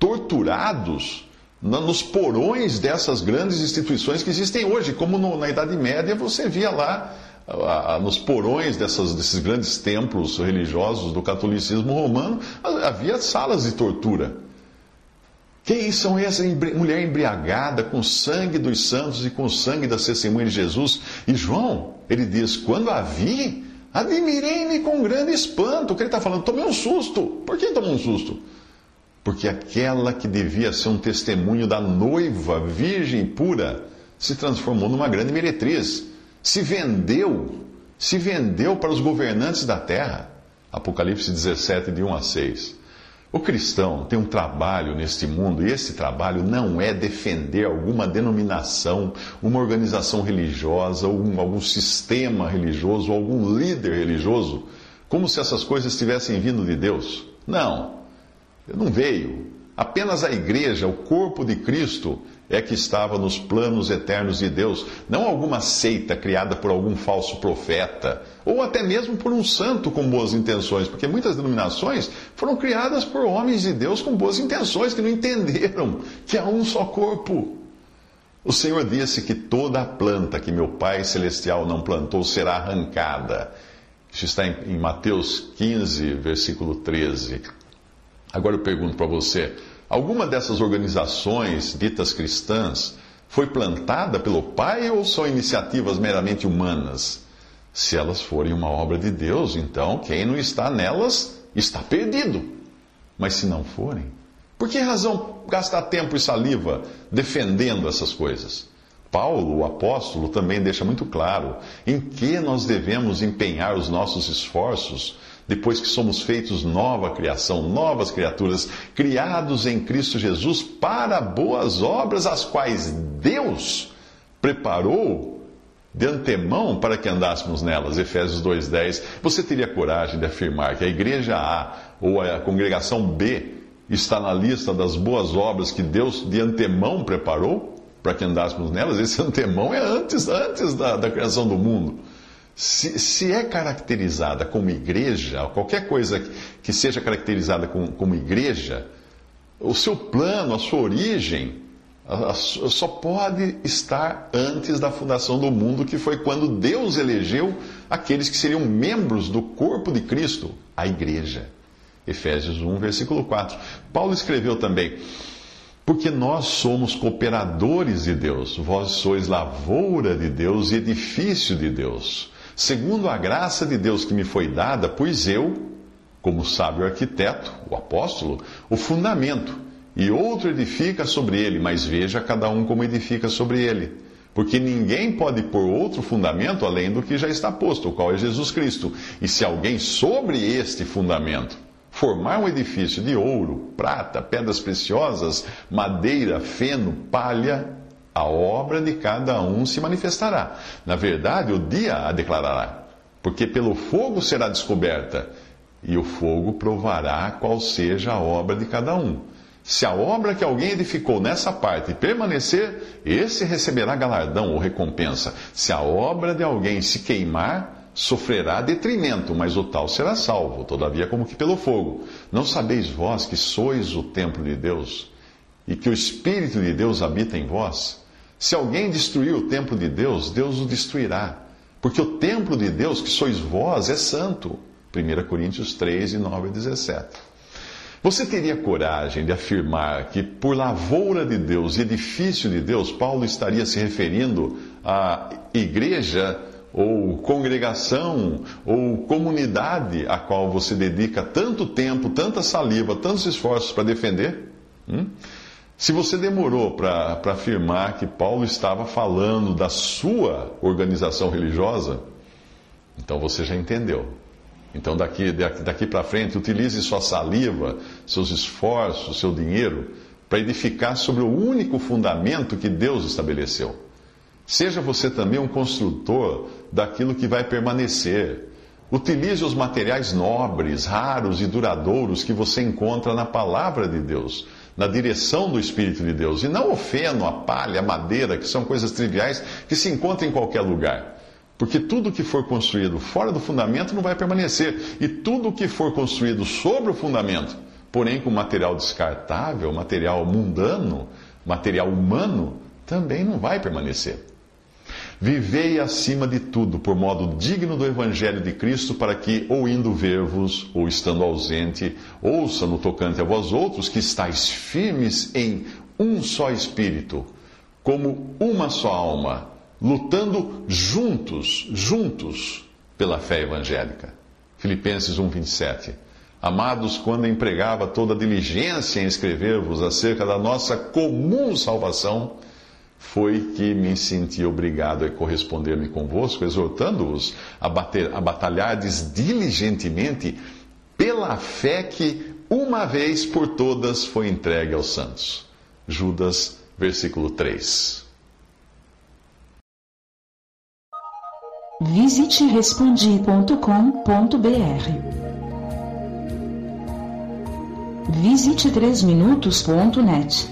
torturados 0.00 1.28
nos 1.62 2.02
porões 2.02 2.78
dessas 2.78 3.20
grandes 3.20 3.60
instituições 3.60 4.22
que 4.22 4.30
existem 4.30 4.64
hoje, 4.64 4.92
como 4.92 5.16
no, 5.16 5.36
na 5.36 5.48
Idade 5.48 5.76
Média 5.76 6.14
você 6.14 6.48
via 6.48 6.70
lá 6.70 7.14
nos 8.02 8.18
porões 8.18 8.76
dessas, 8.76 9.14
desses 9.14 9.38
grandes 9.38 9.78
templos 9.78 10.38
religiosos 10.38 11.12
do 11.12 11.22
catolicismo 11.22 11.92
romano, 11.92 12.40
havia 12.62 13.18
salas 13.18 13.64
de 13.64 13.72
tortura. 13.72 14.36
Quem 15.64 15.90
são 15.90 16.18
essa 16.18 16.44
mulher 16.74 17.02
embriagada 17.02 17.82
com 17.82 18.02
sangue 18.02 18.58
dos 18.58 18.88
santos 18.88 19.26
e 19.26 19.30
com 19.30 19.48
sangue 19.48 19.86
da 19.86 19.96
testemunha 19.96 20.46
de 20.46 20.52
Jesus? 20.52 21.00
E 21.26 21.34
João, 21.34 21.94
ele 22.08 22.24
diz: 22.24 22.56
quando 22.56 22.88
a 22.88 23.00
vi, 23.00 23.64
admirei-me 23.92 24.80
com 24.80 25.02
grande 25.02 25.32
espanto. 25.32 25.92
O 25.92 25.96
que 25.96 26.02
ele 26.02 26.08
está 26.08 26.20
falando? 26.20 26.44
Tomei 26.44 26.64
um 26.64 26.72
susto. 26.72 27.42
Por 27.44 27.56
que 27.58 27.72
tomou 27.72 27.90
um 27.90 27.98
susto? 27.98 28.38
Porque 29.24 29.48
aquela 29.48 30.12
que 30.12 30.28
devia 30.28 30.72
ser 30.72 30.88
um 30.88 30.98
testemunho 30.98 31.66
da 31.66 31.80
noiva 31.80 32.60
virgem 32.60 33.26
pura 33.26 33.86
se 34.16 34.36
transformou 34.36 34.88
numa 34.88 35.08
grande 35.08 35.32
meretriz 35.32 36.15
se 36.46 36.62
vendeu, 36.62 37.66
se 37.98 38.18
vendeu 38.18 38.76
para 38.76 38.92
os 38.92 39.00
governantes 39.00 39.64
da 39.64 39.80
terra. 39.80 40.30
Apocalipse 40.70 41.28
17, 41.28 41.90
de 41.90 42.04
1 42.04 42.14
a 42.14 42.22
6. 42.22 42.76
O 43.32 43.40
cristão 43.40 44.04
tem 44.04 44.16
um 44.16 44.24
trabalho 44.24 44.94
neste 44.94 45.26
mundo, 45.26 45.66
e 45.66 45.72
esse 45.72 45.94
trabalho 45.94 46.44
não 46.44 46.80
é 46.80 46.94
defender 46.94 47.66
alguma 47.66 48.06
denominação, 48.06 49.12
uma 49.42 49.58
organização 49.58 50.22
religiosa, 50.22 51.08
ou 51.08 51.20
algum 51.36 51.60
sistema 51.60 52.48
religioso, 52.48 53.10
algum 53.10 53.58
líder 53.58 53.94
religioso, 53.94 54.68
como 55.08 55.28
se 55.28 55.40
essas 55.40 55.64
coisas 55.64 55.98
tivessem 55.98 56.38
vindo 56.38 56.64
de 56.64 56.76
Deus. 56.76 57.26
Não, 57.44 58.02
não 58.72 58.86
veio. 58.86 59.50
Apenas 59.76 60.22
a 60.22 60.30
igreja, 60.30 60.86
o 60.86 60.92
corpo 60.92 61.44
de 61.44 61.56
Cristo, 61.56 62.22
é 62.48 62.62
que 62.62 62.74
estava 62.74 63.18
nos 63.18 63.38
planos 63.38 63.90
eternos 63.90 64.38
de 64.38 64.48
Deus, 64.48 64.86
não 65.08 65.26
alguma 65.26 65.60
seita 65.60 66.14
criada 66.14 66.54
por 66.54 66.70
algum 66.70 66.94
falso 66.94 67.36
profeta, 67.36 68.22
ou 68.44 68.62
até 68.62 68.82
mesmo 68.82 69.16
por 69.16 69.32
um 69.32 69.42
santo 69.42 69.90
com 69.90 70.08
boas 70.08 70.32
intenções, 70.32 70.86
porque 70.86 71.08
muitas 71.08 71.34
denominações 71.34 72.10
foram 72.36 72.56
criadas 72.56 73.04
por 73.04 73.24
homens 73.24 73.62
de 73.62 73.72
Deus 73.72 74.00
com 74.00 74.16
boas 74.16 74.38
intenções, 74.38 74.94
que 74.94 75.02
não 75.02 75.08
entenderam 75.08 76.00
que 76.26 76.38
há 76.38 76.44
um 76.44 76.64
só 76.64 76.84
corpo. 76.84 77.56
O 78.44 78.52
Senhor 78.52 78.84
disse 78.84 79.22
que 79.22 79.34
toda 79.34 79.82
a 79.82 79.84
planta 79.84 80.38
que 80.38 80.52
meu 80.52 80.68
Pai 80.68 81.02
Celestial 81.02 81.66
não 81.66 81.82
plantou 81.82 82.22
será 82.22 82.54
arrancada. 82.54 83.52
Isso 84.12 84.24
está 84.24 84.46
em 84.46 84.78
Mateus 84.78 85.52
15, 85.56 86.14
versículo 86.14 86.76
13. 86.76 87.42
Agora 88.32 88.54
eu 88.54 88.60
pergunto 88.60 88.96
para 88.96 89.06
você. 89.06 89.56
Alguma 89.88 90.26
dessas 90.26 90.60
organizações 90.60 91.76
ditas 91.78 92.12
cristãs 92.12 92.94
Foi 93.28 93.46
plantada 93.46 94.18
pelo 94.18 94.42
Pai 94.42 94.90
ou 94.90 95.04
são 95.04 95.26
iniciativas 95.26 95.98
meramente 95.98 96.46
humanas? 96.46 97.24
Se 97.72 97.96
elas 97.96 98.20
forem 98.20 98.52
uma 98.52 98.68
obra 98.68 98.96
de 98.96 99.10
Deus, 99.10 99.56
então 99.56 99.98
quem 99.98 100.24
não 100.24 100.36
está 100.36 100.70
nelas 100.70 101.38
está 101.54 101.80
perdido. 101.80 102.42
Mas 103.18 103.34
se 103.34 103.46
não 103.46 103.64
forem, 103.64 104.06
por 104.58 104.68
que 104.68 104.78
razão 104.78 105.40
gastar 105.48 105.82
tempo 105.82 106.16
e 106.16 106.20
saliva 106.20 106.82
defendendo 107.10 107.88
essas 107.88 108.12
coisas? 108.12 108.68
Paulo, 109.10 109.58
o 109.58 109.64
apóstolo, 109.64 110.28
também 110.28 110.62
deixa 110.62 110.84
muito 110.84 111.04
claro 111.04 111.56
em 111.86 112.00
que 112.00 112.40
nós 112.40 112.64
devemos 112.64 113.22
empenhar 113.22 113.76
os 113.76 113.88
nossos 113.88 114.28
esforços 114.28 115.18
depois 115.48 115.80
que 115.80 115.86
somos 115.86 116.22
feitos 116.22 116.64
nova 116.64 117.10
criação, 117.10 117.62
novas 117.68 118.10
criaturas, 118.10 118.68
criados 118.94 119.66
em 119.66 119.80
Cristo 119.80 120.18
Jesus 120.18 120.62
para 120.62 121.20
boas 121.20 121.82
obras, 121.82 122.26
as 122.26 122.44
quais 122.44 122.90
Deus 123.20 123.92
preparou 124.40 125.44
de 125.94 126.06
antemão 126.06 126.78
para 126.78 126.98
que 126.98 127.08
andássemos 127.08 127.62
nelas. 127.62 127.96
Efésios 127.96 128.42
2,10. 128.42 129.02
Você 129.22 129.42
teria 129.42 129.66
coragem 129.66 130.18
de 130.18 130.26
afirmar 130.26 130.76
que 130.76 130.84
a 130.84 130.88
igreja 130.88 131.36
A 131.36 131.74
ou 132.00 132.20
a 132.20 132.40
congregação 132.40 133.06
B 133.06 133.54
está 133.88 134.20
na 134.20 134.34
lista 134.34 134.74
das 134.74 134.96
boas 134.96 135.34
obras 135.34 135.70
que 135.70 135.82
Deus 135.82 136.28
de 136.28 136.40
antemão 136.40 137.04
preparou? 137.04 137.76
para 138.06 138.14
que 138.14 138.24
andássemos 138.24 138.70
nelas, 138.70 139.00
esse 139.00 139.20
antemão 139.22 139.74
é 139.74 139.80
antes, 139.80 140.28
antes 140.28 140.74
da, 140.74 140.96
da 140.96 141.10
criação 141.10 141.48
do 141.48 141.56
mundo. 141.56 141.98
Se, 142.56 142.98
se, 142.98 143.30
é 143.30 143.44
caracterizada 143.44 144.46
como 144.46 144.70
igreja, 144.70 145.46
qualquer 145.52 145.86
coisa 145.86 146.18
que 146.62 146.72
seja 146.72 147.02
caracterizada 147.02 147.68
como, 147.68 147.92
como 147.92 148.14
igreja, 148.14 148.86
o 149.60 149.74
seu 149.74 149.94
plano, 149.94 150.54
a 150.54 150.58
sua 150.58 150.80
origem, 150.80 151.60
a, 152.08 152.30
a, 152.30 152.34
só 152.34 152.88
pode 152.88 153.56
estar 153.62 154.30
antes 154.32 154.80
da 154.80 154.90
fundação 154.90 155.38
do 155.38 155.50
mundo, 155.50 155.84
que 155.84 155.98
foi 155.98 156.16
quando 156.18 156.48
Deus 156.48 156.96
elegeu 156.96 157.54
aqueles 157.90 158.30
que 158.30 158.36
seriam 158.38 158.60
membros 158.60 159.28
do 159.28 159.42
corpo 159.42 159.92
de 159.92 160.00
Cristo, 160.00 160.54
a 160.74 160.86
igreja. 160.86 161.50
Efésios 162.06 162.62
1, 162.62 162.78
versículo 162.78 163.24
4. 163.24 163.58
Paulo 163.92 164.14
escreveu 164.14 164.56
também. 164.56 164.96
Porque 165.84 166.10
nós 166.10 166.46
somos 166.46 166.94
cooperadores 166.94 168.04
de 168.04 168.14
Deus, 168.14 168.56
vós 168.56 168.92
sois 168.92 169.28
lavoura 169.28 170.16
de 170.16 170.28
Deus 170.28 170.72
e 170.72 170.76
edifício 170.76 171.54
de 171.54 171.70
Deus, 171.70 172.30
segundo 172.56 173.08
a 173.08 173.16
graça 173.16 173.64
de 173.64 173.78
Deus 173.78 174.04
que 174.04 174.14
me 174.14 174.24
foi 174.24 174.48
dada, 174.48 174.88
pois 174.88 175.28
eu, 175.28 175.54
como 176.22 176.44
sábio 176.44 176.84
arquiteto, 176.84 177.52
o 177.70 177.76
apóstolo, 177.76 178.42
o 178.68 178.76
fundamento, 178.76 179.56
e 179.94 180.10
outro 180.10 180.50
edifica 180.50 181.04
sobre 181.04 181.38
ele, 181.38 181.58
mas 181.58 181.84
veja 181.84 182.20
cada 182.20 182.48
um 182.48 182.64
como 182.64 182.82
edifica 182.82 183.28
sobre 183.28 183.62
ele. 183.62 183.92
Porque 184.34 184.58
ninguém 184.58 185.12
pode 185.12 185.42
pôr 185.44 185.64
outro 185.66 186.02
fundamento 186.02 186.66
além 186.66 186.92
do 186.92 187.02
que 187.02 187.16
já 187.16 187.28
está 187.28 187.50
posto, 187.50 187.88
o 187.88 187.92
qual 187.92 188.12
é 188.12 188.18
Jesus 188.18 188.50
Cristo. 188.50 188.92
E 189.22 189.26
se 189.26 189.44
alguém 189.44 189.78
sobre 189.78 190.38
este 190.38 190.84
fundamento 190.84 191.56
formar 191.90 192.40
um 192.40 192.46
edifício 192.46 193.02
de 193.02 193.16
ouro, 193.16 193.72
prata, 193.74 194.20
pedras 194.20 194.60
preciosas, 194.60 195.46
madeira, 195.70 196.40
feno, 196.40 196.92
palha, 197.10 197.74
a 198.16 198.24
obra 198.24 198.80
de 198.80 198.94
cada 198.94 199.42
um 199.42 199.66
se 199.66 199.78
manifestará. 199.78 200.56
Na 200.86 200.96
verdade, 200.96 201.52
o 201.52 201.58
dia 201.58 201.96
a 201.96 202.12
declarará, 202.12 202.84
porque 203.22 203.46
pelo 203.46 203.74
fogo 203.74 204.22
será 204.22 204.48
descoberta, 204.48 205.28
e 205.82 205.98
o 205.98 206.02
fogo 206.02 206.54
provará 206.54 207.30
qual 207.32 207.60
seja 207.60 208.12
a 208.12 208.18
obra 208.18 208.56
de 208.56 208.64
cada 208.64 208.94
um. 208.94 209.20
Se 209.62 209.84
a 209.84 209.92
obra 209.92 210.34
que 210.34 210.42
alguém 210.42 210.70
edificou 210.70 211.20
nessa 211.20 211.52
parte 211.52 211.92
permanecer, 211.92 213.02
esse 213.04 213.44
receberá 213.44 213.94
galardão 213.94 214.54
ou 214.54 214.58
recompensa. 214.58 215.34
Se 215.52 215.70
a 215.70 215.82
obra 215.82 216.34
de 216.34 216.42
alguém 216.42 216.80
se 216.80 217.00
queimar, 217.00 217.90
sofrerá 217.92 218.62
detrimento, 218.62 219.34
mas 219.34 219.58
o 219.58 219.64
tal 219.64 219.88
será 219.88 220.16
salvo, 220.16 220.64
todavia 220.64 221.06
como 221.06 221.26
que 221.26 221.34
pelo 221.34 221.58
fogo. 221.58 222.06
Não 222.32 222.46
sabeis 222.46 222.88
vós 222.88 223.26
que 223.26 223.36
sois 223.36 223.94
o 223.94 224.04
templo 224.04 224.42
de 224.42 224.56
Deus 224.56 225.10
e 225.68 225.76
que 225.76 225.90
o 225.90 225.92
Espírito 225.92 226.62
de 226.62 226.72
Deus 226.72 227.02
habita 227.02 227.36
em 227.36 227.46
vós? 227.46 228.05
Se 228.38 228.54
alguém 228.54 228.90
destruir 228.90 229.34
o 229.34 229.48
templo 229.48 229.76
de 229.76 229.88
Deus, 229.88 230.30
Deus 230.30 230.60
o 230.60 230.66
destruirá, 230.66 231.38
porque 231.80 232.00
o 232.00 232.18
templo 232.18 232.56
de 232.56 232.68
Deus, 232.68 233.00
que 233.00 233.10
sois 233.10 233.38
vós, 233.38 233.88
é 233.88 233.96
santo. 233.96 234.58
1 234.94 235.28
Coríntios 235.28 235.74
3, 235.74 236.14
9 236.14 236.48
e 236.48 236.50
17. 236.50 237.06
Você 238.02 238.24
teria 238.24 238.56
coragem 238.56 239.24
de 239.24 239.32
afirmar 239.32 240.10
que, 240.10 240.22
por 240.22 240.56
lavoura 240.56 241.24
de 241.26 241.36
Deus 241.36 241.76
e 241.76 241.82
edifício 241.82 242.48
de 242.48 242.60
Deus, 242.60 242.92
Paulo 242.92 243.24
estaria 243.24 243.66
se 243.66 243.78
referindo 243.78 244.58
à 244.84 245.30
igreja 245.52 246.38
ou 246.72 247.18
congregação, 247.18 248.42
ou 248.64 248.98
comunidade 249.06 250.06
a 250.06 250.18
qual 250.18 250.50
você 250.50 250.74
dedica 250.74 251.22
tanto 251.22 251.66
tempo, 251.66 252.10
tanta 252.10 252.42
saliva, 252.42 252.94
tantos 252.94 253.24
esforços 253.24 253.72
para 253.72 253.84
defender? 253.84 254.52
Hum? 254.86 255.06
Se 255.78 255.92
você 255.92 256.16
demorou 256.16 256.70
para 256.72 257.20
afirmar 257.26 257.98
que 257.98 258.06
Paulo 258.06 258.44
estava 258.44 258.86
falando 258.86 259.54
da 259.54 259.68
sua 259.68 260.56
organização 260.62 261.28
religiosa, 261.28 262.00
então 262.98 263.20
você 263.20 263.44
já 263.44 263.54
entendeu. 263.54 264.08
Então 264.74 264.96
daqui, 264.96 265.32
daqui 265.32 265.86
para 265.86 266.02
frente, 266.02 266.38
utilize 266.38 266.80
sua 266.82 267.00
saliva, 267.00 267.76
seus 268.06 268.30
esforços, 268.30 269.18
seu 269.20 269.34
dinheiro 269.34 269.90
para 270.28 270.38
edificar 270.38 270.96
sobre 270.96 271.22
o 271.22 271.28
único 271.28 271.78
fundamento 271.78 272.56
que 272.56 272.68
Deus 272.68 273.04
estabeleceu. 273.04 273.76
Seja 274.46 274.80
você 274.80 275.10
também 275.10 275.38
um 275.38 275.48
construtor 275.48 276.48
daquilo 276.72 277.14
que 277.14 277.26
vai 277.26 277.44
permanecer. 277.44 278.48
Utilize 278.90 279.44
os 279.44 279.54
materiais 279.54 280.12
nobres, 280.12 280.84
raros 280.86 281.40
e 281.40 281.46
duradouros 281.46 282.22
que 282.22 282.32
você 282.32 282.62
encontra 282.62 283.14
na 283.14 283.24
palavra 283.24 283.88
de 283.88 283.98
Deus, 283.98 284.46
na 284.76 284.86
direção 284.86 285.50
do 285.50 285.58
Espírito 285.58 286.04
de 286.04 286.12
Deus. 286.12 286.42
E 286.42 286.48
não 286.48 286.72
o 286.72 286.76
feno, 286.76 287.26
a 287.26 287.32
palha, 287.32 287.80
a 287.80 287.82
madeira, 287.82 288.36
que 288.36 288.46
são 288.46 288.64
coisas 288.64 288.90
triviais 288.90 289.42
que 289.68 289.74
se 289.74 289.88
encontram 289.88 290.28
em 290.28 290.32
qualquer 290.32 290.60
lugar. 290.60 291.16
Porque 291.56 291.80
tudo 291.80 292.12
que 292.12 292.22
for 292.22 292.46
construído 292.46 293.00
fora 293.00 293.32
do 293.32 293.40
fundamento 293.40 293.94
não 293.94 294.02
vai 294.02 294.14
permanecer. 294.14 294.96
E 295.00 295.08
tudo 295.08 295.52
que 295.52 295.66
for 295.66 295.94
construído 295.94 296.44
sobre 296.44 296.90
o 296.90 296.94
fundamento, 296.94 297.56
porém 297.90 298.20
com 298.20 298.30
material 298.30 298.76
descartável, 298.76 299.72
material 299.72 300.26
mundano, 300.26 301.08
material 301.44 301.88
humano, 301.88 302.60
também 302.84 303.24
não 303.24 303.38
vai 303.38 303.58
permanecer. 303.58 304.35
Vivei 305.18 305.80
acima 305.80 306.28
de 306.28 306.38
tudo 306.38 306.78
por 306.78 306.94
modo 306.94 307.36
digno 307.38 307.76
do 307.76 307.86
Evangelho 307.86 308.42
de 308.42 308.52
Cristo, 308.52 308.94
para 308.94 309.14
que, 309.14 309.46
ou 309.48 309.66
indo 309.66 309.92
ver-vos, 309.94 310.70
ou 310.74 310.86
estando 310.86 311.24
ausente, 311.24 311.96
ouça 312.20 312.66
no 312.66 312.76
tocante 312.76 313.20
a 313.20 313.24
vós 313.24 313.50
outros 313.50 313.88
que 313.88 313.98
estáis 313.98 314.50
firmes 314.50 315.34
em 315.34 315.64
um 315.98 316.22
só 316.22 316.50
Espírito, 316.50 317.24
como 317.82 318.34
uma 318.38 318.68
só 318.68 318.90
alma, 318.90 319.48
lutando 319.80 320.64
juntos, 320.68 321.66
juntos, 321.72 322.68
pela 322.98 323.18
fé 323.18 323.42
evangélica. 323.42 324.12
Filipenses 324.58 325.18
1,27. 325.18 325.94
Amados, 326.42 326.98
quando 326.98 327.26
empregava 327.26 327.86
toda 327.86 328.14
diligência 328.14 329.00
em 329.00 329.06
escrever-vos 329.06 329.82
acerca 329.82 330.26
da 330.26 330.38
nossa 330.38 330.76
comum 330.76 331.56
salvação, 331.56 332.36
foi 332.98 333.52
que 333.56 333.74
me 333.74 333.96
senti 333.96 334.44
obrigado 334.44 335.04
a 335.04 335.10
corresponder-me 335.10 335.88
convosco, 335.88 336.44
exortando-os 336.44 337.34
a, 337.60 337.68
bater, 337.68 338.14
a 338.14 338.20
batalhardes 338.20 339.12
diligentemente 339.12 340.38
pela 340.96 341.36
fé 341.36 341.82
que 341.82 342.34
uma 342.48 342.84
vez 342.84 343.26
por 343.26 343.48
todas 343.48 344.04
foi 344.04 344.28
entregue 344.28 344.74
aos 344.74 344.92
santos. 344.92 345.44
Judas, 345.86 346.58
versículo 346.78 347.30
3. 347.30 348.04
Visite 351.82 352.46
respondi.com.br. 352.46 355.26
Visite 358.22 358.70
3minutos.net. 358.70 360.48